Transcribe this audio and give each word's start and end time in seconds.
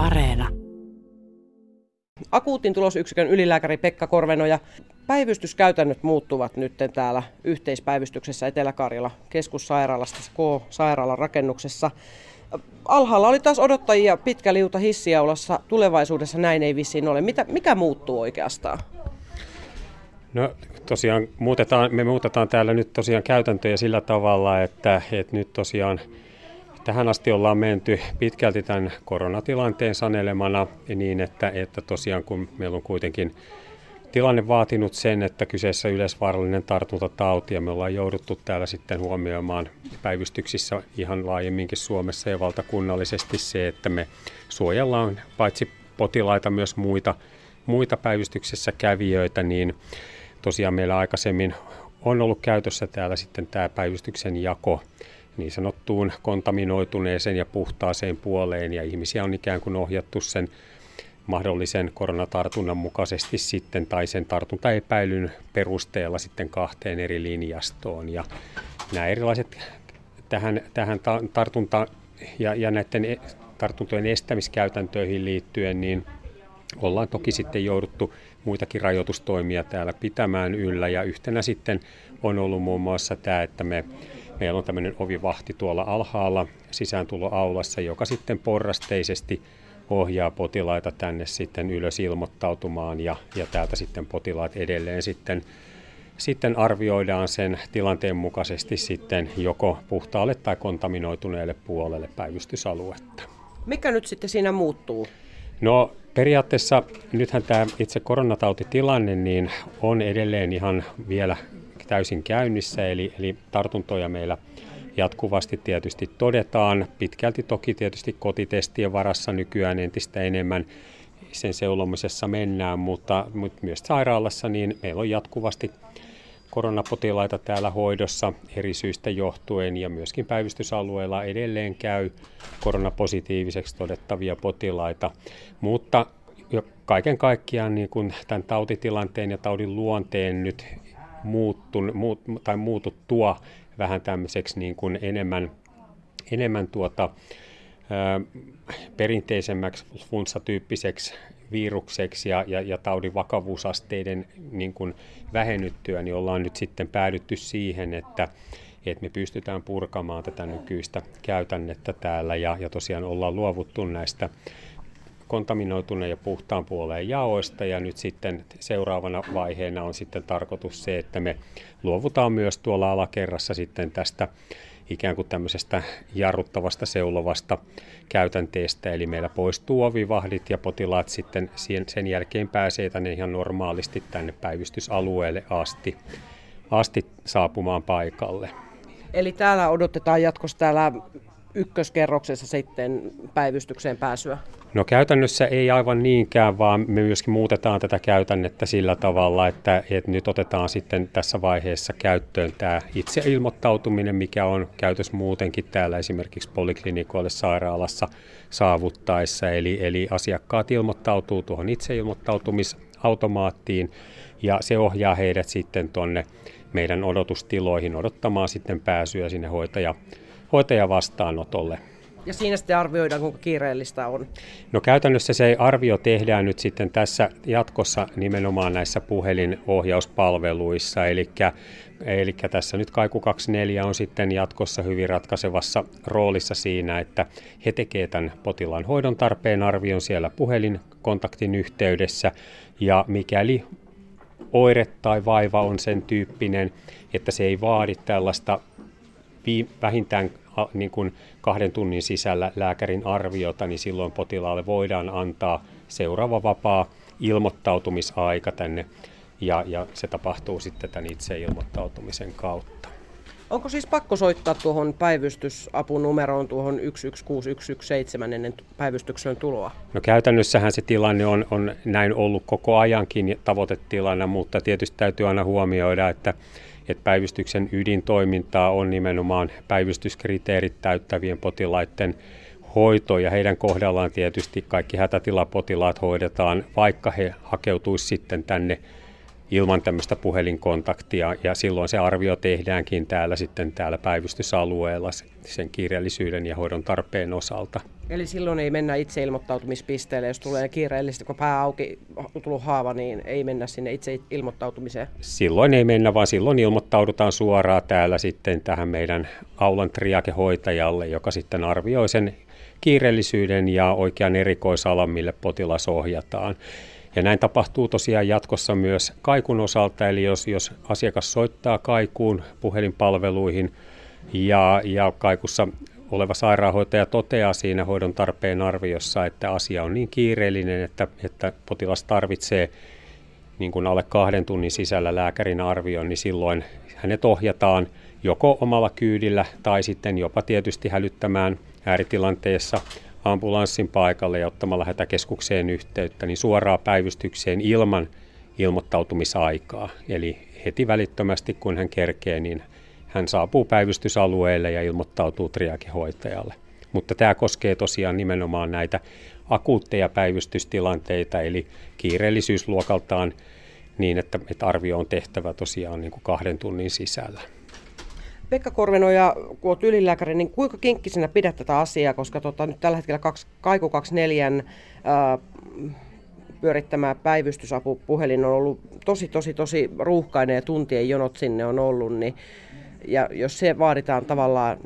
Areena. 0.00 0.48
Akuutin 2.32 2.74
tulosyksikön 2.74 3.28
ylilääkäri 3.28 3.76
Pekka 3.76 4.06
Korvenoja. 4.06 4.58
Päivystyskäytännöt 5.06 6.02
muuttuvat 6.02 6.56
nyt 6.56 6.72
täällä 6.94 7.22
yhteispäivystyksessä 7.44 8.46
Etelä-Karjala 8.46 9.10
keskussairaalassa 9.30 10.30
K-sairaalan 10.34 11.18
rakennuksessa. 11.18 11.90
Alhaalla 12.84 13.28
oli 13.28 13.40
taas 13.40 13.58
odottajia 13.58 14.16
pitkä 14.16 14.54
liuta 14.54 14.78
hissiaulassa. 14.78 15.60
Tulevaisuudessa 15.68 16.38
näin 16.38 16.62
ei 16.62 16.76
vissiin 16.76 17.08
ole. 17.08 17.20
Mitä, 17.20 17.46
mikä 17.48 17.74
muuttuu 17.74 18.20
oikeastaan? 18.20 18.78
No 20.34 20.50
tosiaan 20.86 21.28
muutetaan, 21.38 21.94
me 21.94 22.04
muutetaan 22.04 22.48
täällä 22.48 22.74
nyt 22.74 22.92
tosiaan 22.92 23.22
käytäntöjä 23.22 23.76
sillä 23.76 24.00
tavalla, 24.00 24.62
että, 24.62 25.02
että 25.12 25.36
nyt 25.36 25.52
tosiaan 25.52 26.00
Tähän 26.90 27.08
asti 27.08 27.32
ollaan 27.32 27.58
menty 27.58 28.00
pitkälti 28.18 28.62
tämän 28.62 28.92
koronatilanteen 29.04 29.94
sanelemana 29.94 30.66
niin, 30.94 31.20
että, 31.20 31.52
että 31.54 31.80
tosiaan 31.80 32.24
kun 32.24 32.48
meillä 32.58 32.76
on 32.76 32.82
kuitenkin 32.82 33.34
tilanne 34.12 34.48
vaatinut 34.48 34.94
sen, 34.94 35.22
että 35.22 35.46
kyseessä 35.46 35.88
yleisvaarallinen 35.88 36.62
tartuntatauti 36.62 37.54
ja 37.54 37.60
me 37.60 37.70
ollaan 37.70 37.94
jouduttu 37.94 38.38
täällä 38.44 38.66
sitten 38.66 39.00
huomioimaan 39.00 39.68
päivystyksissä 40.02 40.82
ihan 40.96 41.26
laajemminkin 41.26 41.78
Suomessa 41.78 42.30
ja 42.30 42.40
valtakunnallisesti 42.40 43.38
se, 43.38 43.68
että 43.68 43.88
me 43.88 44.06
suojellaan 44.48 45.20
paitsi 45.36 45.70
potilaita 45.96 46.50
myös 46.50 46.76
muita, 46.76 47.14
muita 47.66 47.96
päivystyksessä 47.96 48.72
kävijöitä, 48.72 49.42
niin 49.42 49.74
tosiaan 50.42 50.74
meillä 50.74 50.96
aikaisemmin 50.96 51.54
on 52.02 52.22
ollut 52.22 52.40
käytössä 52.42 52.86
täällä 52.86 53.16
sitten 53.16 53.46
tämä 53.46 53.68
päivystyksen 53.68 54.36
jako 54.36 54.80
niin 55.40 55.52
sanottuun 55.52 56.12
kontaminoituneeseen 56.22 57.36
ja 57.36 57.44
puhtaaseen 57.44 58.16
puoleen 58.16 58.72
ja 58.72 58.82
ihmisiä 58.82 59.24
on 59.24 59.34
ikään 59.34 59.60
kuin 59.60 59.76
ohjattu 59.76 60.20
sen 60.20 60.48
mahdollisen 61.26 61.90
koronatartunnan 61.94 62.76
mukaisesti 62.76 63.38
sitten 63.38 63.86
tai 63.86 64.06
sen 64.06 64.24
tartuntaepäilyn 64.24 65.32
perusteella 65.52 66.18
sitten 66.18 66.48
kahteen 66.48 67.00
eri 67.00 67.22
linjastoon. 67.22 68.08
Ja 68.08 68.24
nämä 68.92 69.06
erilaiset 69.06 69.58
tähän, 70.28 70.60
tähän 70.74 71.00
tartunta- 71.32 71.86
ja, 72.38 72.54
ja 72.54 72.70
näiden 72.70 73.04
e, 73.04 73.16
tartuntojen 73.58 74.06
estämiskäytäntöihin 74.06 75.24
liittyen, 75.24 75.80
niin 75.80 76.06
ollaan 76.76 77.08
toki 77.08 77.32
sitten 77.32 77.64
jouduttu 77.64 78.14
muitakin 78.44 78.80
rajoitustoimia 78.80 79.64
täällä 79.64 79.92
pitämään 80.00 80.54
yllä 80.54 80.88
ja 80.88 81.02
yhtenä 81.02 81.42
sitten 81.42 81.80
on 82.22 82.38
ollut 82.38 82.62
muun 82.62 82.80
muassa 82.80 83.16
tämä, 83.16 83.42
että 83.42 83.64
me 83.64 83.84
Meillä 84.40 84.58
on 84.58 84.64
tämmöinen 84.64 84.96
ovivahti 84.98 85.54
tuolla 85.58 85.82
alhaalla 85.82 86.46
sisääntuloaulassa, 86.70 87.80
joka 87.80 88.04
sitten 88.04 88.38
porrasteisesti 88.38 89.42
ohjaa 89.90 90.30
potilaita 90.30 90.92
tänne 90.92 91.26
sitten 91.26 91.70
ylös 91.70 92.00
ilmoittautumaan 92.00 93.00
ja, 93.00 93.16
ja 93.36 93.46
täältä 93.46 93.76
sitten 93.76 94.06
potilaat 94.06 94.56
edelleen 94.56 95.02
sitten, 95.02 95.42
sitten 96.18 96.58
arvioidaan 96.58 97.28
sen 97.28 97.58
tilanteen 97.72 98.16
mukaisesti 98.16 98.76
sitten 98.76 99.30
joko 99.36 99.78
puhtaalle 99.88 100.34
tai 100.34 100.56
kontaminoituneelle 100.56 101.54
puolelle 101.64 102.08
päivystysaluetta. 102.16 103.22
Mikä 103.66 103.90
nyt 103.90 104.06
sitten 104.06 104.30
siinä 104.30 104.52
muuttuu? 104.52 105.06
No 105.60 105.92
periaatteessa 106.14 106.82
nythän 107.12 107.42
tämä 107.42 107.66
itse 107.78 108.00
koronatautitilanne 108.00 109.16
niin 109.16 109.50
on 109.82 110.02
edelleen 110.02 110.52
ihan 110.52 110.84
vielä 111.08 111.36
täysin 111.90 112.22
käynnissä, 112.22 112.88
eli, 112.88 113.12
eli 113.18 113.36
tartuntoja 113.50 114.08
meillä 114.08 114.38
jatkuvasti 114.96 115.60
tietysti 115.64 116.10
todetaan. 116.18 116.86
Pitkälti 116.98 117.42
toki 117.42 117.74
tietysti 117.74 118.16
kotitestien 118.18 118.92
varassa 118.92 119.32
nykyään 119.32 119.78
entistä 119.78 120.22
enemmän 120.22 120.66
sen 121.32 121.54
seulomisessa 121.54 122.28
mennään, 122.28 122.78
mutta, 122.78 123.26
mutta 123.34 123.58
myös 123.62 123.78
sairaalassa 123.78 124.48
niin 124.48 124.78
meillä 124.82 125.00
on 125.00 125.10
jatkuvasti 125.10 125.70
koronapotilaita 126.50 127.38
täällä 127.38 127.70
hoidossa 127.70 128.32
eri 128.56 128.74
syistä 128.74 129.10
johtuen 129.10 129.76
ja 129.76 129.88
myöskin 129.88 130.26
päivystysalueella 130.26 131.24
edelleen 131.24 131.74
käy 131.74 132.10
koronapositiiviseksi 132.60 133.76
todettavia 133.76 134.36
potilaita, 134.36 135.10
mutta 135.60 136.06
kaiken 136.84 137.18
kaikkiaan 137.18 137.74
niin 137.74 137.88
kuin 137.88 138.14
tämän 138.28 138.42
tautitilanteen 138.42 139.30
ja 139.30 139.38
taudin 139.38 139.76
luonteen 139.76 140.42
nyt 140.42 140.66
muuttun, 141.24 141.90
muut, 141.94 142.20
tai 142.44 142.56
muututtua 142.56 143.36
vähän 143.78 144.00
tämmöiseksi 144.00 144.58
niin 144.58 144.76
kuin 144.76 144.98
enemmän, 145.02 145.50
enemmän 146.30 146.68
tuota, 146.68 147.10
perinteisemmäksi 148.96 149.84
flunssatyyppiseksi 150.10 151.14
virukseksi 151.52 152.28
ja, 152.28 152.44
ja, 152.46 152.60
ja 152.60 152.78
taudin 152.78 153.14
vakavuusasteiden 153.14 154.26
niin 154.52 154.74
kuin 154.74 154.94
vähennyttyä, 155.32 156.02
niin 156.02 156.14
ollaan 156.14 156.42
nyt 156.42 156.56
sitten 156.56 156.88
päädytty 156.88 157.36
siihen, 157.36 157.94
että, 157.94 158.28
että 158.86 159.02
me 159.02 159.08
pystytään 159.08 159.62
purkamaan 159.62 160.22
tätä 160.22 160.46
nykyistä 160.46 161.02
käytännettä 161.22 161.92
täällä 161.92 162.36
ja, 162.36 162.56
ja 162.60 162.70
tosiaan 162.70 163.04
ollaan 163.04 163.36
luovuttu 163.36 163.84
näistä 163.84 164.28
kontaminoituneen 165.30 166.10
ja 166.10 166.16
puhtaan 166.16 166.64
puoleen 166.64 167.08
jaoista 167.08 167.64
ja 167.64 167.80
nyt 167.80 167.96
sitten 167.96 168.44
seuraavana 168.60 169.22
vaiheena 169.34 169.82
on 169.82 169.94
sitten 169.94 170.22
tarkoitus 170.22 170.84
se, 170.84 170.98
että 170.98 171.20
me 171.20 171.36
luovutaan 171.82 172.32
myös 172.32 172.58
tuolla 172.58 172.92
alakerrassa 172.92 173.54
sitten 173.54 173.90
tästä 173.90 174.28
ikään 174.90 175.16
kuin 175.16 175.28
tämmöisestä 175.28 175.82
jarruttavasta 176.14 176.86
seulovasta 176.86 177.58
käytänteestä, 178.08 178.92
eli 178.92 179.06
meillä 179.06 179.28
poistuu 179.28 179.82
ovivahdit 179.82 180.50
ja 180.50 180.58
potilaat 180.58 181.08
sitten 181.08 181.50
sen 181.86 182.06
jälkeen 182.06 182.48
pääsee 182.48 182.90
tänne 182.90 183.12
ihan 183.12 183.32
normaalisti 183.32 184.02
tänne 184.10 184.32
päivystysalueelle 184.40 185.44
asti, 185.50 185.96
asti 186.70 187.06
saapumaan 187.24 187.82
paikalle. 187.82 188.50
Eli 189.14 189.32
täällä 189.32 189.68
odotetaan 189.68 190.22
jatkossa 190.22 190.58
täällä 190.58 190.92
ykköskerroksessa 191.54 192.46
sitten 192.46 193.12
päivystykseen 193.34 193.96
pääsyä? 193.96 194.38
No 194.74 194.84
käytännössä 194.84 195.46
ei 195.46 195.70
aivan 195.70 196.02
niinkään, 196.02 196.58
vaan 196.58 196.80
me 196.80 197.02
myöskin 197.02 197.32
muutetaan 197.32 197.80
tätä 197.80 197.98
käytännettä 197.98 198.66
sillä 198.66 198.96
tavalla, 198.96 199.48
että, 199.48 199.84
että 199.90 200.10
nyt 200.10 200.28
otetaan 200.28 200.68
sitten 200.68 201.08
tässä 201.12 201.40
vaiheessa 201.40 201.92
käyttöön 201.92 202.52
tämä 202.58 202.80
itse 202.94 203.22
ilmoittautuminen, 203.26 204.14
mikä 204.14 204.44
on 204.44 204.68
käytössä 204.76 205.16
muutenkin 205.16 205.64
täällä 205.64 205.98
esimerkiksi 205.98 206.50
poliklinikoille 206.54 207.30
sairaalassa 207.30 208.08
saavuttaessa. 208.50 209.50
Eli, 209.50 209.78
eli 209.86 210.08
asiakkaat 210.10 210.70
ilmoittautuu 210.70 211.42
tuohon 211.42 211.68
itse 211.68 211.96
ilmoittautumisautomaattiin 211.96 213.90
ja 214.42 214.58
se 214.60 214.78
ohjaa 214.78 215.14
heidät 215.14 215.48
sitten 215.48 215.88
tuonne 215.88 216.24
meidän 216.72 217.04
odotustiloihin 217.04 217.96
odottamaan 217.96 218.48
sitten 218.48 218.80
pääsyä 218.80 219.28
sinne 219.28 219.48
hoitaja, 219.48 219.94
hoitajavastaanotolle. 220.52 221.78
Ja 222.26 222.34
siinä 222.34 222.56
sitten 222.56 222.76
arvioidaan, 222.76 223.20
kuinka 223.20 223.38
kiireellistä 223.38 224.08
on. 224.08 224.26
No 224.72 224.80
käytännössä 224.80 225.32
se 225.32 225.56
arvio 225.58 225.98
tehdään 225.98 226.44
nyt 226.44 226.58
sitten 226.58 226.90
tässä 226.90 227.30
jatkossa 227.46 228.06
nimenomaan 228.16 228.72
näissä 228.72 229.00
puhelinohjauspalveluissa, 229.00 231.06
eli 231.06 231.30
Eli 232.04 232.34
tässä 232.50 232.76
nyt 232.76 232.90
Kaiku 232.90 233.20
24 233.20 233.86
on 233.86 233.94
sitten 233.94 234.32
jatkossa 234.32 234.82
hyvin 234.82 235.08
ratkaisevassa 235.08 235.84
roolissa 236.06 236.54
siinä, 236.54 236.98
että 236.98 237.26
he 237.66 237.72
tekevät 237.72 238.10
tämän 238.10 238.32
potilaan 238.42 238.84
hoidon 238.84 239.16
tarpeen 239.16 239.62
arvion 239.62 240.00
siellä 240.00 240.30
puhelinkontaktin 240.30 241.54
yhteydessä, 241.54 242.32
ja 242.80 243.04
mikäli 243.08 243.64
oire 244.52 244.86
tai 245.02 245.24
vaiva 245.24 245.62
on 245.62 245.78
sen 245.78 246.02
tyyppinen, 246.02 246.72
että 247.14 247.30
se 247.30 247.44
ei 247.44 247.60
vaadi 247.60 247.94
tällaista 248.04 248.60
vähintään 249.82 250.30
niin 250.74 250.90
kuin 250.90 251.14
kahden 251.40 251.72
tunnin 251.72 252.02
sisällä 252.02 252.52
lääkärin 252.56 253.06
arviota, 253.06 253.66
niin 253.66 253.78
silloin 253.78 254.12
potilaalle 254.12 254.66
voidaan 254.66 255.08
antaa 255.08 255.64
seuraava 255.88 256.42
vapaa 256.42 256.90
ilmoittautumisaika 257.20 258.52
tänne 258.52 258.86
ja, 259.40 259.64
ja 259.66 259.86
se 259.94 260.06
tapahtuu 260.06 260.60
sitten 260.60 260.90
tämän 260.90 261.12
itse 261.12 261.38
ilmoittautumisen 261.38 262.32
kautta. 262.36 262.88
Onko 263.50 263.68
siis 263.68 263.86
pakko 263.86 264.16
soittaa 264.16 264.54
tuohon 264.54 264.94
päivystysapunumeroon 264.98 266.48
tuohon 266.48 266.74
116117 266.74 268.24
ennen 268.24 268.54
päivystyksen 268.76 269.36
tuloa? 269.36 269.70
No 269.94 270.00
käytännössähän 270.00 270.72
se 270.72 270.82
tilanne 270.82 271.26
on, 271.26 271.46
on 271.50 271.74
näin 271.84 272.14
ollut 272.14 272.42
koko 272.46 272.78
ajankin 272.78 273.38
tavoitetilanne, 273.44 274.26
mutta 274.26 274.60
tietysti 274.60 274.96
täytyy 274.96 275.28
aina 275.28 275.44
huomioida, 275.44 276.08
että 276.08 276.34
että 276.90 277.04
päivystyksen 277.04 277.68
ydintoimintaa 277.72 278.70
on 278.70 278.90
nimenomaan 278.90 279.50
päivystyskriteerit 279.68 280.74
täyttävien 280.82 281.38
potilaiden 281.38 282.14
hoito. 282.74 283.18
Ja 283.18 283.30
heidän 283.30 283.56
kohdallaan 283.56 284.10
tietysti 284.12 284.64
kaikki 284.68 284.96
hätätilapotilaat 284.96 286.02
hoidetaan, 286.02 286.64
vaikka 286.76 287.10
he 287.10 287.34
hakeutuisivat 287.42 288.08
sitten 288.08 288.42
tänne 288.42 288.78
ilman 289.50 289.82
tämmöistä 289.82 290.16
puhelinkontaktia 290.16 291.34
ja 291.44 291.54
silloin 291.54 291.88
se 291.88 291.98
arvio 291.98 292.36
tehdäänkin 292.36 293.06
täällä 293.06 293.36
sitten 293.36 293.72
täällä 293.72 293.98
päivystysalueella 293.98 295.10
sen 295.44 295.70
kiireellisyyden 295.70 296.46
ja 296.46 296.56
hoidon 296.56 296.82
tarpeen 296.82 297.32
osalta. 297.32 297.80
Eli 298.10 298.26
silloin 298.26 298.58
ei 298.58 298.70
mennä 298.70 298.94
itse 298.94 299.22
ilmoittautumispisteelle, 299.22 300.28
jos 300.28 300.40
tulee 300.40 300.68
kiireellisesti, 300.68 301.24
kun 301.24 301.36
pää 301.36 301.60
auki, 301.60 301.98
tullut 302.42 302.62
haava, 302.62 302.94
niin 302.94 303.22
ei 303.24 303.44
mennä 303.44 303.66
sinne 303.66 303.92
itse 303.92 304.20
ilmoittautumiseen? 304.30 305.06
Silloin 305.20 305.74
ei 305.74 305.84
mennä, 305.84 306.14
vaan 306.14 306.26
silloin 306.26 306.58
ilmoittaudutaan 306.58 307.32
suoraan 307.32 307.82
täällä 307.88 308.18
sitten 308.18 308.60
tähän 308.60 308.88
meidän 308.88 309.28
aulan 309.56 309.90
triakehoitajalle, 309.90 311.06
joka 311.06 311.30
sitten 311.30 311.64
arvioi 311.64 312.08
sen 312.08 312.36
kiireellisyyden 312.80 313.68
ja 313.68 313.92
oikean 313.92 314.36
erikoisalan, 314.36 315.10
mille 315.10 315.34
potilas 315.40 315.88
ohjataan. 315.88 316.56
Ja 317.16 317.22
näin 317.22 317.38
tapahtuu 317.38 317.88
tosiaan 317.88 318.28
jatkossa 318.28 318.74
myös 318.74 319.12
kaikun 319.22 319.60
osalta, 319.60 320.08
eli 320.08 320.22
jos, 320.22 320.48
jos 320.48 320.72
asiakas 320.88 321.32
soittaa 321.32 321.78
kaikuun 321.78 322.42
puhelinpalveluihin 322.60 323.72
ja, 324.32 324.80
ja 324.84 325.12
kaikussa 325.18 325.68
oleva 326.10 326.34
sairaanhoitaja 326.34 327.06
toteaa 327.06 327.52
siinä 327.52 327.84
hoidon 327.84 328.14
tarpeen 328.14 328.62
arviossa, 328.62 329.26
että 329.26 329.52
asia 329.52 329.82
on 329.82 329.94
niin 329.94 330.08
kiireellinen, 330.08 330.82
että, 330.82 331.08
että 331.24 331.52
potilas 331.66 332.04
tarvitsee 332.04 332.70
niin 333.58 333.72
kuin 333.72 333.86
alle 333.86 334.02
kahden 334.08 334.44
tunnin 334.44 334.70
sisällä 334.70 335.14
lääkärin 335.14 335.60
arvion, 335.60 336.08
niin 336.08 336.16
silloin 336.16 336.64
hänet 336.96 337.24
ohjataan 337.24 337.86
joko 338.22 338.58
omalla 338.60 338.90
kyydillä 338.90 339.44
tai 339.62 339.82
sitten 339.82 340.18
jopa 340.18 340.42
tietysti 340.42 340.88
hälyttämään 340.88 341.58
ääritilanteessa 341.86 342.80
ambulanssin 343.24 343.88
paikalle 343.88 344.38
ja 344.38 344.46
ottamalla 344.46 344.84
hätäkeskukseen 344.84 345.70
yhteyttä, 345.70 346.26
niin 346.26 346.36
suoraan 346.36 346.78
päivystykseen 346.84 347.60
ilman 347.60 348.08
ilmoittautumisaikaa. 348.58 349.88
Eli 350.08 350.38
heti 350.64 350.86
välittömästi, 350.86 351.54
kun 351.54 351.76
hän 351.76 351.88
kerkee, 351.88 352.40
niin 352.40 352.62
hän 353.06 353.28
saapuu 353.28 353.64
päivystysalueelle 353.64 354.70
ja 354.70 354.82
ilmoittautuu 354.82 355.48
triakihoitajalle. 355.48 356.54
Mutta 356.92 357.14
tämä 357.14 357.34
koskee 357.34 357.74
tosiaan 357.74 358.16
nimenomaan 358.16 358.70
näitä 358.70 359.00
akuutteja 359.50 360.08
päivystystilanteita, 360.08 361.40
eli 361.40 361.66
kiireellisyysluokaltaan 361.96 363.32
niin, 363.98 364.18
että, 364.18 364.40
että 364.50 364.66
arvio 364.66 364.98
on 364.98 365.06
tehtävä 365.06 365.54
tosiaan 365.54 366.00
niin 366.00 366.10
kuin 366.10 366.22
kahden 366.22 366.58
tunnin 366.58 366.90
sisällä. 366.90 367.40
Pekka 368.50 368.70
Korvenoja, 368.70 369.36
kun 369.60 369.70
olet 369.70 369.82
ylilääkäri, 369.82 370.34
niin 370.34 370.50
kuinka 370.50 370.78
kinkkisenä 370.78 371.28
pidät 371.28 371.56
tätä 371.56 371.78
asiaa, 371.78 372.14
koska 372.14 372.40
tota, 372.40 372.66
nyt 372.66 372.80
tällä 372.80 372.96
hetkellä 372.96 373.18
kaksi, 373.18 373.46
Kaiku 373.60 373.88
24 373.88 374.52
ää, 375.04 375.38
pyörittämä 376.60 377.14
päivystysapupuhelin 377.22 378.44
on 378.44 378.52
ollut 378.52 378.80
tosi, 379.04 379.28
tosi, 379.28 379.54
tosi 379.54 379.90
ruuhkainen 379.98 380.54
ja 380.54 380.62
tuntien 380.62 381.08
jonot 381.08 381.36
sinne 381.36 381.64
on 381.64 381.78
ollut, 381.78 382.16
niin 382.16 382.34
ja 383.08 383.28
jos 383.32 383.58
se 383.58 383.78
vaaditaan 383.78 384.24
tavallaan 384.24 384.76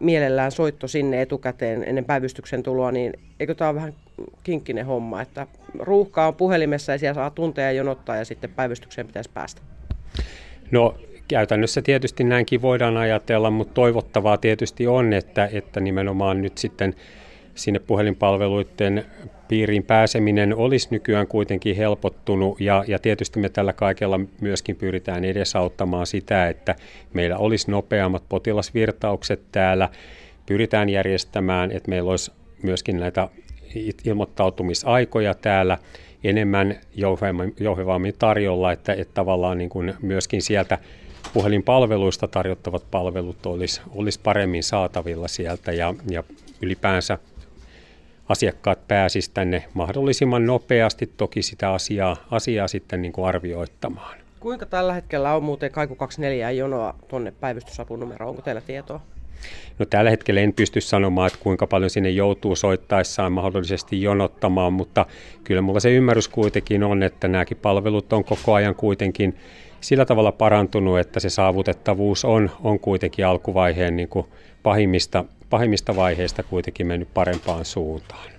mielellään 0.00 0.52
soitto 0.52 0.88
sinne 0.88 1.22
etukäteen 1.22 1.84
ennen 1.84 2.04
päivystyksen 2.04 2.62
tuloa, 2.62 2.92
niin 2.92 3.12
eikö 3.40 3.54
tämä 3.54 3.70
ole 3.70 3.76
vähän 3.76 3.94
kinkkinen 4.42 4.86
homma, 4.86 5.22
että 5.22 5.46
ruuhka 5.78 6.26
on 6.26 6.34
puhelimessa 6.34 6.92
ja 6.92 6.98
siellä 6.98 7.14
saa 7.14 7.30
tunteja 7.30 7.72
jonottaa 7.72 8.16
ja 8.16 8.24
sitten 8.24 8.50
päivystykseen 8.50 9.06
pitäisi 9.06 9.30
päästä? 9.34 9.62
No 10.70 10.94
käytännössä 11.28 11.82
tietysti 11.82 12.24
näinkin 12.24 12.62
voidaan 12.62 12.96
ajatella, 12.96 13.50
mutta 13.50 13.74
toivottavaa 13.74 14.36
tietysti 14.36 14.86
on, 14.86 15.12
että, 15.12 15.48
että 15.52 15.80
nimenomaan 15.80 16.42
nyt 16.42 16.58
sitten 16.58 16.94
sinne 17.54 17.78
puhelinpalveluiden 17.78 19.04
piiriin 19.48 19.82
pääseminen 19.82 20.56
olisi 20.56 20.88
nykyään 20.90 21.26
kuitenkin 21.26 21.76
helpottunut 21.76 22.60
ja, 22.60 22.84
ja 22.88 22.98
tietysti 22.98 23.40
me 23.40 23.48
tällä 23.48 23.72
kaikella 23.72 24.20
myöskin 24.40 24.76
pyritään 24.76 25.24
edesauttamaan 25.24 26.06
sitä, 26.06 26.48
että 26.48 26.74
meillä 27.12 27.36
olisi 27.36 27.70
nopeammat 27.70 28.22
potilasvirtaukset 28.28 29.40
täällä. 29.52 29.88
Pyritään 30.46 30.88
järjestämään, 30.88 31.70
että 31.72 31.88
meillä 31.88 32.10
olisi 32.10 32.32
myöskin 32.62 33.00
näitä 33.00 33.28
ilmoittautumisaikoja 34.04 35.34
täällä 35.34 35.78
enemmän 36.24 36.76
jouhevammin 37.58 38.14
tarjolla, 38.18 38.72
että, 38.72 38.92
että 38.92 39.14
tavallaan 39.14 39.58
niin 39.58 39.70
kuin 39.70 39.94
myöskin 40.02 40.42
sieltä 40.42 40.78
puhelinpalveluista 41.34 42.28
tarjottavat 42.28 42.90
palvelut 42.90 43.46
olisi, 43.46 43.80
olisi 43.94 44.20
paremmin 44.22 44.62
saatavilla 44.62 45.28
sieltä 45.28 45.72
ja, 45.72 45.94
ja 46.10 46.24
ylipäänsä 46.62 47.18
asiakkaat 48.28 48.88
pääsisivät 48.88 49.34
tänne 49.34 49.64
mahdollisimman 49.74 50.46
nopeasti 50.46 51.10
toki 51.16 51.42
sitä 51.42 51.72
asiaa, 51.72 52.16
asiaa 52.30 52.68
sitten 52.68 53.02
niin 53.02 53.12
kuin 53.12 53.28
arvioittamaan. 53.28 54.16
Kuinka 54.40 54.66
tällä 54.66 54.92
hetkellä 54.92 55.34
on 55.34 55.42
muuten 55.42 55.70
Kaiku 55.70 55.94
24 55.94 56.50
jonoa 56.50 56.94
tuonne 57.08 57.32
päivystysapunumeroon? 57.40 58.30
Onko 58.30 58.42
teillä 58.42 58.60
tietoa? 58.60 59.00
No 59.78 59.86
tällä 59.86 60.10
hetkellä 60.10 60.40
en 60.40 60.52
pysty 60.52 60.80
sanomaan, 60.80 61.26
että 61.26 61.38
kuinka 61.42 61.66
paljon 61.66 61.90
sinne 61.90 62.10
joutuu 62.10 62.56
soittaessaan 62.56 63.32
mahdollisesti 63.32 64.02
jonottamaan, 64.02 64.72
mutta 64.72 65.06
kyllä 65.44 65.60
mulla 65.60 65.80
se 65.80 65.92
ymmärrys 65.92 66.28
kuitenkin 66.28 66.84
on, 66.84 67.02
että 67.02 67.28
nämäkin 67.28 67.56
palvelut 67.56 68.12
on 68.12 68.24
koko 68.24 68.54
ajan 68.54 68.74
kuitenkin 68.74 69.36
sillä 69.86 70.04
tavalla 70.04 70.32
parantunut, 70.32 70.98
että 70.98 71.20
se 71.20 71.30
saavutettavuus 71.30 72.24
on, 72.24 72.50
on 72.64 72.80
kuitenkin 72.80 73.26
alkuvaiheen 73.26 73.96
niin 73.96 74.08
kuin 74.08 74.26
pahimmista, 74.62 75.24
pahimmista 75.50 75.96
vaiheista 75.96 76.42
kuitenkin 76.42 76.86
mennyt 76.86 77.08
parempaan 77.14 77.64
suuntaan. 77.64 78.30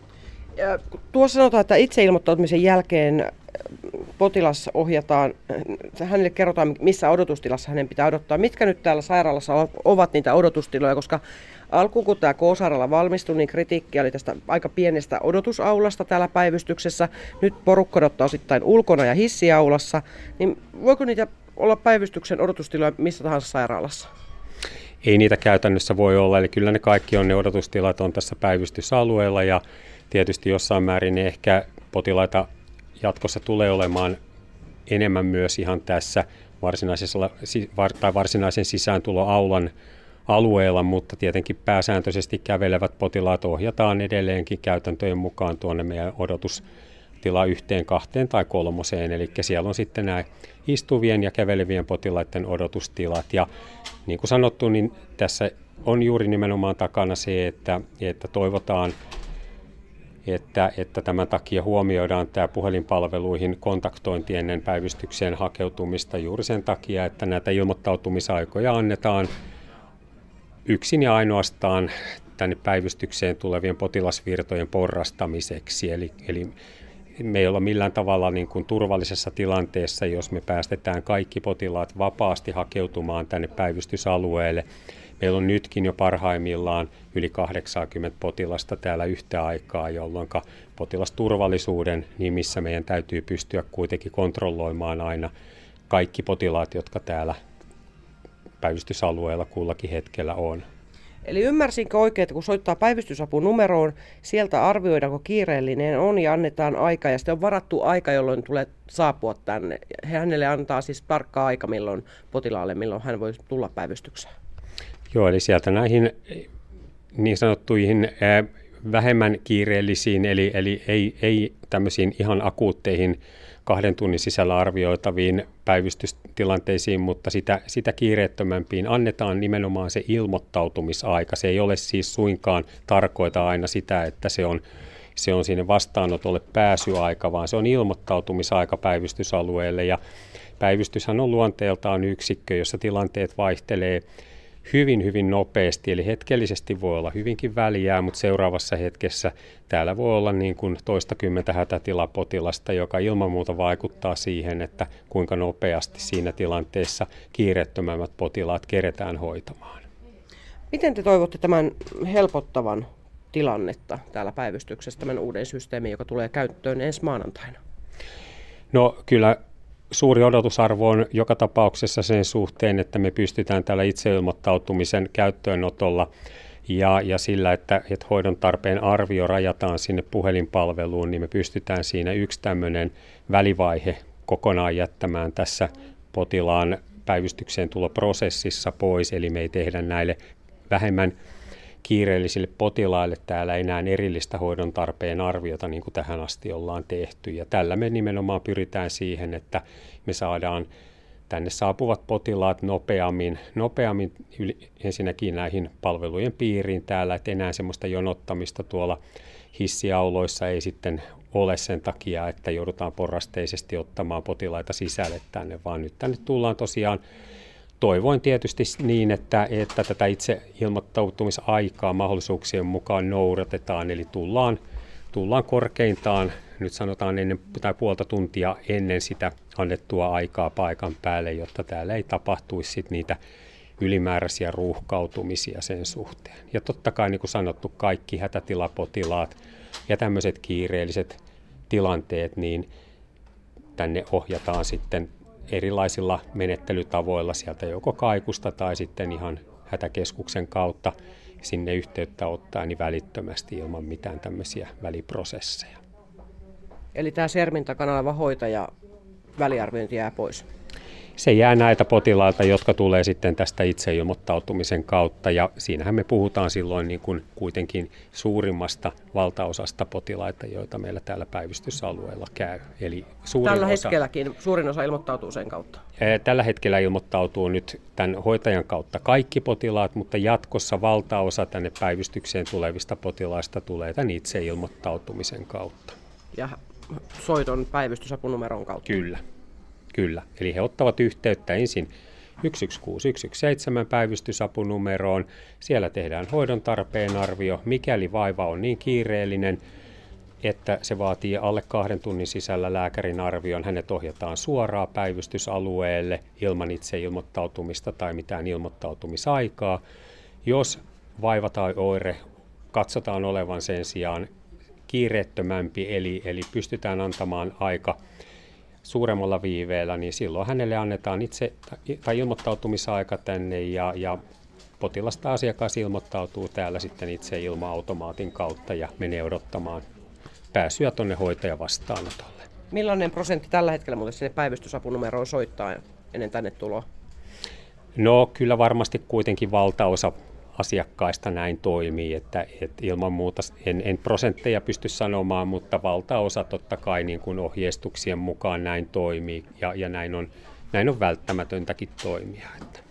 Ja 0.58 0.80
tuossa 1.12 1.38
sanotaan, 1.38 1.62
että 1.62 1.76
itse 1.76 2.04
ilmoittautumisen 2.04 2.64
jälkeen 2.64 3.22
äh, 3.22 3.32
potilas 4.18 4.70
ohjataan, 4.74 5.34
äh, 6.02 6.10
hänelle 6.10 6.30
kerrotaan, 6.30 6.76
missä 6.82 7.10
odotustilassa 7.10 7.70
hänen 7.70 7.88
pitää 7.88 8.08
odottaa. 8.08 8.38
Mitkä 8.38 8.66
nyt 8.66 8.84
täällä 8.84 9.02
sairaalassa 9.02 9.68
ovat 9.86 10.14
niitä 10.14 10.34
odotustiloja, 10.34 10.96
koska 10.96 11.20
alkuun 11.72 12.06
kun 12.06 12.18
tämä 12.18 12.34
K-sairaala 12.34 12.90
valmistui, 12.90 13.36
niin 13.36 13.48
kritiikki 13.48 14.00
oli 14.00 14.12
tästä 14.12 14.36
aika 14.48 14.70
pienestä 14.70 15.20
odotusaulasta 15.24 16.06
täällä 16.06 16.28
päivystyksessä. 16.28 17.10
Nyt 17.42 17.54
porukka 17.66 17.98
odottaa 17.98 18.26
osittain 18.26 18.64
ulkona 18.64 19.06
ja 19.06 19.14
hissiaulassa. 19.14 20.02
Niin 20.40 20.58
voiko 20.84 21.06
niitä 21.06 21.28
olla 21.58 21.76
päivystyksen 21.76 22.42
odotustiloja 22.42 22.92
missä 22.98 23.24
tahansa 23.24 23.48
sairaalassa? 23.48 24.10
Ei 25.06 25.18
niitä 25.18 25.38
käytännössä 25.38 25.98
voi 25.98 26.18
olla, 26.18 26.40
eli 26.40 26.48
kyllä 26.48 26.72
ne 26.72 26.80
kaikki 26.80 27.18
on 27.18 27.28
ne 27.28 27.36
odotustilat 27.36 28.02
on 28.02 28.14
tässä 28.14 28.36
päivystysalueella 28.40 29.44
ja 29.44 29.62
tietysti 30.10 30.50
jossain 30.50 30.84
määrin 30.84 31.16
ne 31.16 31.28
ehkä 31.28 31.66
potilaita 31.92 32.48
jatkossa 33.04 33.40
tulee 33.40 33.72
olemaan 33.72 34.18
enemmän 34.90 35.26
myös 35.26 35.60
ihan 35.60 35.82
tässä 35.82 36.24
varsinaisella, 36.62 37.30
tai 38.00 38.14
varsinaisen 38.14 38.66
sisääntuloaulan 38.66 39.70
alueella, 40.28 40.84
mutta 40.84 41.16
tietenkin 41.16 41.58
pääsääntöisesti 41.66 42.38
kävelevät 42.38 42.98
potilaat 43.00 43.46
ohjataan 43.46 44.02
edelleenkin 44.02 44.60
käytäntöjen 44.62 45.18
mukaan 45.18 45.58
tuonne 45.58 45.84
meidän 45.84 46.14
odotustila 46.20 47.46
yhteen, 47.46 47.86
kahteen 47.86 48.28
tai 48.28 48.46
kolmoseen. 48.46 49.12
Eli 49.12 49.32
siellä 49.42 49.68
on 49.68 49.76
sitten 49.76 50.06
nämä 50.06 50.24
istuvien 50.68 51.24
ja 51.24 51.32
kävelevien 51.32 51.86
potilaiden 51.86 52.46
odotustilat. 52.46 53.34
Ja 53.34 53.48
niin 54.06 54.20
kuin 54.20 54.28
sanottu, 54.28 54.70
niin 54.70 54.92
tässä 55.18 55.52
on 55.86 56.04
juuri 56.04 56.28
nimenomaan 56.28 56.76
takana 56.76 57.16
se, 57.16 57.48
että, 57.48 57.82
että 58.02 58.28
toivotaan, 58.28 58.94
että, 60.28 60.72
että 60.78 61.02
tämän 61.02 61.28
takia 61.28 61.64
huomioidaan 61.64 62.28
tämä 62.28 62.48
puhelinpalveluihin 62.48 63.58
kontaktointi 63.60 64.36
ennen 64.36 64.62
päivystykseen 64.62 65.34
hakeutumista 65.34 66.18
juuri 66.18 66.44
sen 66.44 66.64
takia, 66.64 67.06
että 67.06 67.26
näitä 67.26 67.52
ilmoittautumisaikoja 67.52 68.74
annetaan 68.74 69.28
yksin 70.68 71.04
ja 71.04 71.16
ainoastaan 71.16 71.92
tänne 72.38 72.58
päivystykseen 72.64 73.36
tulevien 73.36 73.76
potilasvirtojen 73.76 74.68
porrastamiseksi. 74.68 75.92
Eli, 75.92 76.12
eli 76.28 76.50
me 77.24 77.40
ei 77.40 77.48
olla 77.48 77.60
millään 77.60 77.92
tavalla 77.92 78.32
niin 78.32 78.48
kuin 78.48 78.66
turvallisessa 78.66 79.32
tilanteessa, 79.32 80.06
jos 80.06 80.32
me 80.32 80.42
päästetään 80.42 81.04
kaikki 81.04 81.40
potilaat 81.40 81.98
vapaasti 81.98 82.52
hakeutumaan 82.52 83.28
tänne 83.28 83.48
päivystysalueelle. 83.48 84.66
Meillä 85.22 85.38
on 85.38 85.48
nytkin 85.48 85.86
jo 85.86 85.94
parhaimmillaan 85.94 86.90
yli 87.16 87.30
80 87.30 88.18
potilasta 88.20 88.76
täällä 88.76 89.06
yhtä 89.06 89.46
aikaa, 89.46 89.90
jolloin 89.90 90.30
potilasturvallisuuden 90.76 92.06
nimissä 92.18 92.62
meidän 92.62 92.84
täytyy 92.84 93.22
pystyä 93.22 93.64
kuitenkin 93.72 94.12
kontrolloimaan 94.12 95.02
aina 95.02 95.30
kaikki 95.88 96.24
potilaat, 96.24 96.74
jotka 96.74 97.00
täällä 97.00 97.36
päivystysalueella 98.62 99.46
kullakin 99.46 99.90
hetkellä 99.90 100.34
on. 100.34 100.64
Eli 101.26 101.42
ymmärsinkö 101.42 101.98
oikein, 101.98 102.24
että 102.24 102.34
kun 102.34 102.44
soittaa 102.44 102.76
päivystysapunumeroon, 102.76 103.94
sieltä 104.22 104.68
arvioidaanko 104.68 105.20
kiireellinen 105.20 106.00
on 106.00 106.20
ja 106.20 106.34
annetaan 106.34 106.76
aika, 106.76 107.10
ja 107.10 107.18
sitten 107.18 107.34
on 107.34 107.42
varattu 107.42 107.82
aika, 107.82 108.12
jolloin 108.12 108.44
tulee 108.44 108.68
saapua 108.90 109.36
tänne. 109.46 109.80
Hänelle 110.04 110.46
antaa 110.46 110.82
siis 110.82 111.02
tarkka 111.02 111.46
aika, 111.46 111.68
milloin 111.68 112.06
potilaalle, 112.32 112.76
milloin 112.76 113.02
hän 113.02 113.20
voi 113.20 113.34
tulla 113.48 113.70
päivystykseen. 113.76 114.36
Joo, 115.14 115.28
eli 115.28 115.40
sieltä 115.40 115.72
näihin 115.72 116.12
niin 117.18 117.38
sanottuihin 117.38 118.10
vähemmän 118.92 119.38
kiireellisiin, 119.44 120.26
eli, 120.26 120.52
eli 120.54 120.82
ei, 120.88 121.16
ei 121.22 121.54
tämmöisiin 121.70 122.16
ihan 122.20 122.46
akuutteihin 122.46 123.20
kahden 123.64 123.96
tunnin 123.96 124.20
sisällä 124.20 124.58
arvioitaviin 124.58 125.44
päivystystilanteisiin, 125.66 127.02
mutta 127.02 127.30
sitä, 127.30 127.62
sitä 127.68 127.94
kiireettömämpiin 127.94 128.88
annetaan 128.88 129.40
nimenomaan 129.40 129.92
se 129.92 130.04
ilmoittautumisaika. 130.08 131.36
Se 131.36 131.48
ei 131.48 131.60
ole 131.60 131.76
siis 131.76 132.14
suinkaan 132.14 132.64
tarkoita 132.88 133.48
aina 133.48 133.68
sitä, 133.68 134.04
että 134.04 134.30
se 134.30 134.46
on, 134.46 134.62
se 135.16 135.34
on 135.34 135.46
sinne 135.46 135.68
vastaanotolle 135.68 136.42
pääsyaika, 136.54 137.32
vaan 137.32 137.48
se 137.48 137.56
on 137.56 137.66
ilmoittautumisaika 137.66 138.78
päivystysalueelle. 138.78 139.86
Ja 139.86 140.00
päivystyshän 140.60 141.20
on 141.20 141.32
luonteeltaan 141.32 142.04
yksikkö, 142.04 142.56
jossa 142.56 142.78
tilanteet 142.78 143.38
vaihtelee 143.38 144.02
hyvin, 144.74 145.04
hyvin 145.04 145.30
nopeasti, 145.30 145.92
eli 145.92 146.06
hetkellisesti 146.06 146.82
voi 146.82 146.98
olla 146.98 147.10
hyvinkin 147.10 147.56
väliä, 147.56 148.02
mutta 148.02 148.20
seuraavassa 148.20 148.76
hetkessä 148.76 149.32
täällä 149.70 149.98
voi 149.98 150.18
olla 150.18 150.34
niin 150.34 150.56
kuin 150.56 150.78
toistakymmentä 150.86 151.54
hätätilapotilasta, 151.54 152.74
joka 152.74 153.00
ilman 153.00 153.32
muuta 153.32 153.58
vaikuttaa 153.58 154.16
siihen, 154.16 154.62
että 154.62 154.88
kuinka 155.10 155.36
nopeasti 155.36 156.00
siinä 156.00 156.32
tilanteessa 156.32 157.08
kiireettömämmät 157.34 158.12
potilaat 158.18 158.66
keretään 158.66 159.18
hoitamaan. 159.18 159.82
Miten 160.72 160.94
te 160.94 161.04
toivotte 161.04 161.38
tämän 161.38 161.72
helpottavan 162.14 162.86
tilannetta 163.32 164.00
täällä 164.12 164.32
päivystyksessä, 164.32 165.00
tämän 165.00 165.20
uuden 165.20 165.46
systeemin, 165.46 165.92
joka 165.92 166.06
tulee 166.06 166.30
käyttöön 166.30 166.82
ensi 166.82 167.04
maanantaina? 167.04 167.60
No 168.74 168.98
kyllä 169.06 169.38
suuri 169.92 170.24
odotusarvo 170.24 170.90
on 170.90 171.06
joka 171.14 171.36
tapauksessa 171.36 172.02
sen 172.02 172.26
suhteen, 172.26 172.80
että 172.80 173.00
me 173.00 173.12
pystytään 173.12 173.64
tällä 173.64 173.84
itseilmoittautumisen 173.84 175.10
käyttöönotolla 175.14 176.10
ja, 176.68 177.02
ja 177.02 177.18
sillä, 177.18 177.54
että, 177.54 177.82
että 177.90 178.06
hoidon 178.10 178.36
tarpeen 178.36 178.84
arvio 178.84 179.28
rajataan 179.28 179.80
sinne 179.80 180.02
puhelinpalveluun, 180.12 181.12
niin 181.12 181.22
me 181.22 181.28
pystytään 181.28 181.84
siinä 181.84 182.12
yksi 182.12 182.40
tämmöinen 182.42 182.92
välivaihe 183.32 183.98
kokonaan 184.26 184.76
jättämään 184.76 185.32
tässä 185.32 185.70
potilaan 186.14 186.78
päivystykseen 187.06 187.70
tuloprosessissa 187.70 188.72
pois, 188.72 189.14
eli 189.14 189.30
me 189.30 189.40
ei 189.40 189.50
tehdä 189.50 189.82
näille 189.82 190.18
vähemmän 190.72 191.14
kiireellisille 191.84 192.50
potilaille 192.58 193.16
täällä 193.26 193.58
enää 193.58 193.84
erillistä 193.88 194.38
hoidon 194.38 194.74
tarpeen 194.74 195.22
arviota, 195.22 195.68
niin 195.68 195.82
kuin 195.82 195.94
tähän 195.94 196.20
asti 196.20 196.52
ollaan 196.52 196.84
tehty. 196.88 197.32
Ja 197.32 197.46
tällä 197.46 197.76
me 197.76 197.90
nimenomaan 197.90 198.42
pyritään 198.42 198.90
siihen, 198.90 199.34
että 199.34 199.62
me 200.06 200.14
saadaan 200.14 200.66
tänne 201.30 201.50
saapuvat 201.50 202.08
potilaat 202.08 202.62
nopeammin, 202.62 203.40
nopeammin 203.56 204.12
yli, 204.40 204.58
ensinnäkin 204.84 205.36
näihin 205.36 205.70
palvelujen 205.82 206.32
piiriin 206.32 206.84
täällä, 206.84 207.16
että 207.16 207.32
enää 207.32 207.54
semmoista 207.54 207.88
jonottamista 207.88 208.64
tuolla 208.64 209.00
hissiauloissa 209.60 210.48
ei 210.48 210.62
sitten 210.62 211.02
ole 211.34 211.58
sen 211.58 211.82
takia, 211.82 212.28
että 212.28 212.52
joudutaan 212.52 212.92
porrasteisesti 212.92 213.78
ottamaan 213.78 214.24
potilaita 214.24 214.74
sisälle 214.74 215.22
tänne, 215.32 215.60
vaan 215.66 215.82
nyt 215.82 215.94
tänne 216.00 216.18
tullaan 216.26 216.56
tosiaan 216.56 217.00
toivoin 217.80 218.22
tietysti 218.22 218.64
niin, 218.84 219.12
että, 219.12 219.48
että 219.50 219.84
tätä 219.84 220.06
itse 220.06 220.42
ilmoittautumisaikaa 220.62 221.94
mahdollisuuksien 221.94 222.66
mukaan 222.66 223.10
noudatetaan, 223.10 223.92
eli 223.92 224.06
tullaan, 224.12 224.60
tullaan 225.12 225.44
korkeintaan, 225.44 226.32
nyt 226.60 226.74
sanotaan 226.74 227.20
ennen 227.20 227.40
tai 227.62 227.74
puolta 227.74 228.06
tuntia 228.06 228.56
ennen 228.70 229.02
sitä 229.02 229.32
annettua 229.58 230.08
aikaa 230.08 230.50
paikan 230.50 230.96
päälle, 231.02 231.34
jotta 231.34 231.64
täällä 231.64 231.96
ei 231.96 232.04
tapahtuisi 232.04 232.72
sit 232.72 232.92
niitä 232.92 233.16
ylimääräisiä 233.82 234.52
ruuhkautumisia 234.52 235.62
sen 235.62 235.86
suhteen. 235.86 236.38
Ja 236.54 236.62
totta 236.62 236.92
kai, 236.92 237.10
niin 237.10 237.20
kuin 237.20 237.30
sanottu, 237.30 237.70
kaikki 237.70 238.18
hätätilapotilaat 238.18 239.38
ja 239.90 239.98
tämmöiset 239.98 240.40
kiireelliset 240.40 241.24
tilanteet, 241.70 242.38
niin 242.38 242.70
tänne 243.76 244.06
ohjataan 244.12 244.66
sitten 244.66 245.10
erilaisilla 245.52 246.20
menettelytavoilla 246.34 247.34
sieltä 247.34 247.66
joko 247.66 247.94
kaikusta 247.94 248.52
tai 248.52 248.76
sitten 248.76 249.12
ihan 249.12 249.40
hätäkeskuksen 249.66 250.48
kautta 250.48 250.94
sinne 251.42 251.76
yhteyttä 251.76 252.28
ottaa 252.28 252.66
niin 252.66 252.80
välittömästi 252.80 253.56
ilman 253.56 253.84
mitään 253.84 254.20
tämmöisiä 254.20 254.68
väliprosesseja. 254.84 255.78
Eli 256.96 257.12
tämä 257.12 257.28
Sermin 257.28 257.66
takana 257.66 257.96
oleva 257.96 258.14
hoitaja 258.14 258.70
väliarviointi 259.40 259.96
jää 259.96 260.12
pois? 260.12 260.46
Se 261.18 261.32
jää 261.34 261.56
näitä 261.56 261.86
potilaita, 261.86 262.44
jotka 262.44 262.74
tulee 262.74 263.04
sitten 263.04 263.36
tästä 263.36 263.64
itseilmoittautumisen 263.64 264.84
kautta. 264.84 265.32
Ja 265.32 265.50
siinähän 265.58 265.96
me 265.96 266.04
puhutaan 266.04 266.50
silloin 266.50 266.88
niin 266.88 267.00
kuin 267.00 267.24
kuitenkin 267.36 267.92
suurimmasta 268.12 268.92
valtaosasta 269.16 269.86
potilaita, 269.86 270.46
joita 270.46 270.78
meillä 270.78 271.00
täällä 271.00 271.26
päivystysalueella 271.26 272.26
käy. 272.34 272.60
Eli 272.82 273.06
suurin 273.24 273.54
Tällä 273.54 273.66
osa, 273.66 273.72
hetkelläkin 273.72 274.36
suurin 274.40 274.70
osa 274.70 274.84
ilmoittautuu 274.84 275.32
sen 275.32 275.50
kautta? 275.50 275.80
Tällä 276.24 276.44
hetkellä 276.44 276.80
ilmoittautuu 276.80 277.50
nyt 277.50 277.82
tämän 277.96 278.24
hoitajan 278.24 278.64
kautta 278.64 279.00
kaikki 279.00 279.42
potilaat, 279.42 279.96
mutta 279.96 280.18
jatkossa 280.18 280.82
valtaosa 280.82 281.46
tänne 281.46 281.72
päivystykseen 281.80 282.46
tulevista 282.52 282.96
potilaista 282.96 283.62
tulee 283.62 283.94
tämän 283.94 284.10
itseilmoittautumisen 284.10 285.46
kautta. 285.46 285.94
Ja 286.38 286.50
soiton 287.20 287.66
päivystysapunumeron 287.72 288.66
kautta? 288.66 288.88
Kyllä. 288.88 289.20
Kyllä, 289.98 290.22
eli 290.42 290.56
he 290.56 290.62
ottavat 290.62 291.00
yhteyttä 291.00 291.54
ensin 291.54 291.90
116117 292.42 293.86
päivystysapunumeroon. 293.90 295.26
Siellä 295.60 295.90
tehdään 295.90 296.26
hoidon 296.32 296.62
tarpeen 296.62 297.18
arvio. 297.18 297.62
Mikäli 297.66 298.12
vaiva 298.12 298.48
on 298.48 298.62
niin 298.62 298.78
kiireellinen, 298.78 299.58
että 300.44 300.80
se 300.82 300.98
vaatii 300.98 301.38
alle 301.38 301.64
kahden 301.68 302.00
tunnin 302.00 302.28
sisällä 302.28 302.74
lääkärin 302.74 303.20
arvion, 303.20 303.64
hänet 303.64 303.92
ohjataan 303.92 304.38
suoraan 304.38 304.88
päivystysalueelle 304.88 306.24
ilman 306.42 306.72
itse 306.72 307.00
ilmoittautumista 307.00 307.92
tai 307.92 308.14
mitään 308.14 308.48
ilmoittautumisaikaa. 308.48 309.82
Jos 310.46 310.80
vaiva 311.22 311.50
tai 311.50 311.74
oire 311.76 312.16
katsotaan 312.72 313.26
olevan 313.26 313.62
sen 313.62 313.86
sijaan 313.86 314.28
kiireettömämpi, 314.88 315.96
eli, 315.96 316.22
eli 316.26 316.42
pystytään 316.52 317.02
antamaan 317.02 317.56
aika 317.60 317.98
suuremmalla 318.88 319.42
viiveellä, 319.42 319.98
niin 319.98 320.14
silloin 320.14 320.48
hänelle 320.48 320.76
annetaan 320.76 321.22
itse 321.22 321.54
tai 322.06 322.20
ilmoittautumisaika 322.20 323.18
tänne 323.18 323.62
ja, 323.62 323.94
ja 323.96 324.18
potilasta 324.80 325.34
asiakas 325.34 325.78
ilmoittautuu 325.78 326.48
täällä 326.48 326.80
sitten 326.80 327.10
itse 327.10 327.40
ilma-automaatin 327.40 328.32
kautta 328.32 328.74
ja 328.74 328.90
menee 329.00 329.24
odottamaan 329.24 329.82
pääsyä 330.54 330.92
tuonne 330.92 331.16
hoitajan 331.16 331.60
vastaanotolle. 331.60 332.44
Millainen 332.72 333.12
prosentti 333.12 333.48
tällä 333.50 333.72
hetkellä 333.72 333.96
muuten 333.96 334.14
sinne 334.14 334.30
päivystysapunumeroon 334.30 335.28
soittaa 335.28 335.76
ennen 336.14 336.32
tänne 336.32 336.52
tuloa? 336.52 336.84
No 337.98 338.30
kyllä 338.34 338.58
varmasti 338.58 339.02
kuitenkin 339.08 339.52
valtaosa 339.52 340.12
asiakkaista 340.58 341.32
näin 341.32 341.58
toimii, 341.58 342.14
että, 342.14 342.46
että 342.62 342.86
ilman 342.86 343.14
muuta 343.14 343.42
en, 343.66 343.82
en 343.86 343.98
prosentteja 343.98 344.62
pysty 344.62 344.90
sanomaan, 344.90 345.48
mutta 345.48 345.84
valtaosa 345.84 346.44
totta 346.44 346.78
kai 346.78 347.04
niin 347.04 347.20
kuin 347.20 347.40
ohjeistuksien 347.40 348.18
mukaan 348.18 348.64
näin 348.64 348.90
toimii 348.90 349.46
ja, 349.62 349.74
ja 349.76 349.90
näin, 349.90 350.16
on, 350.16 350.30
näin 350.74 350.90
on 350.90 351.00
välttämätöntäkin 351.00 351.90
toimia. 352.04 352.48
Että. 352.62 352.87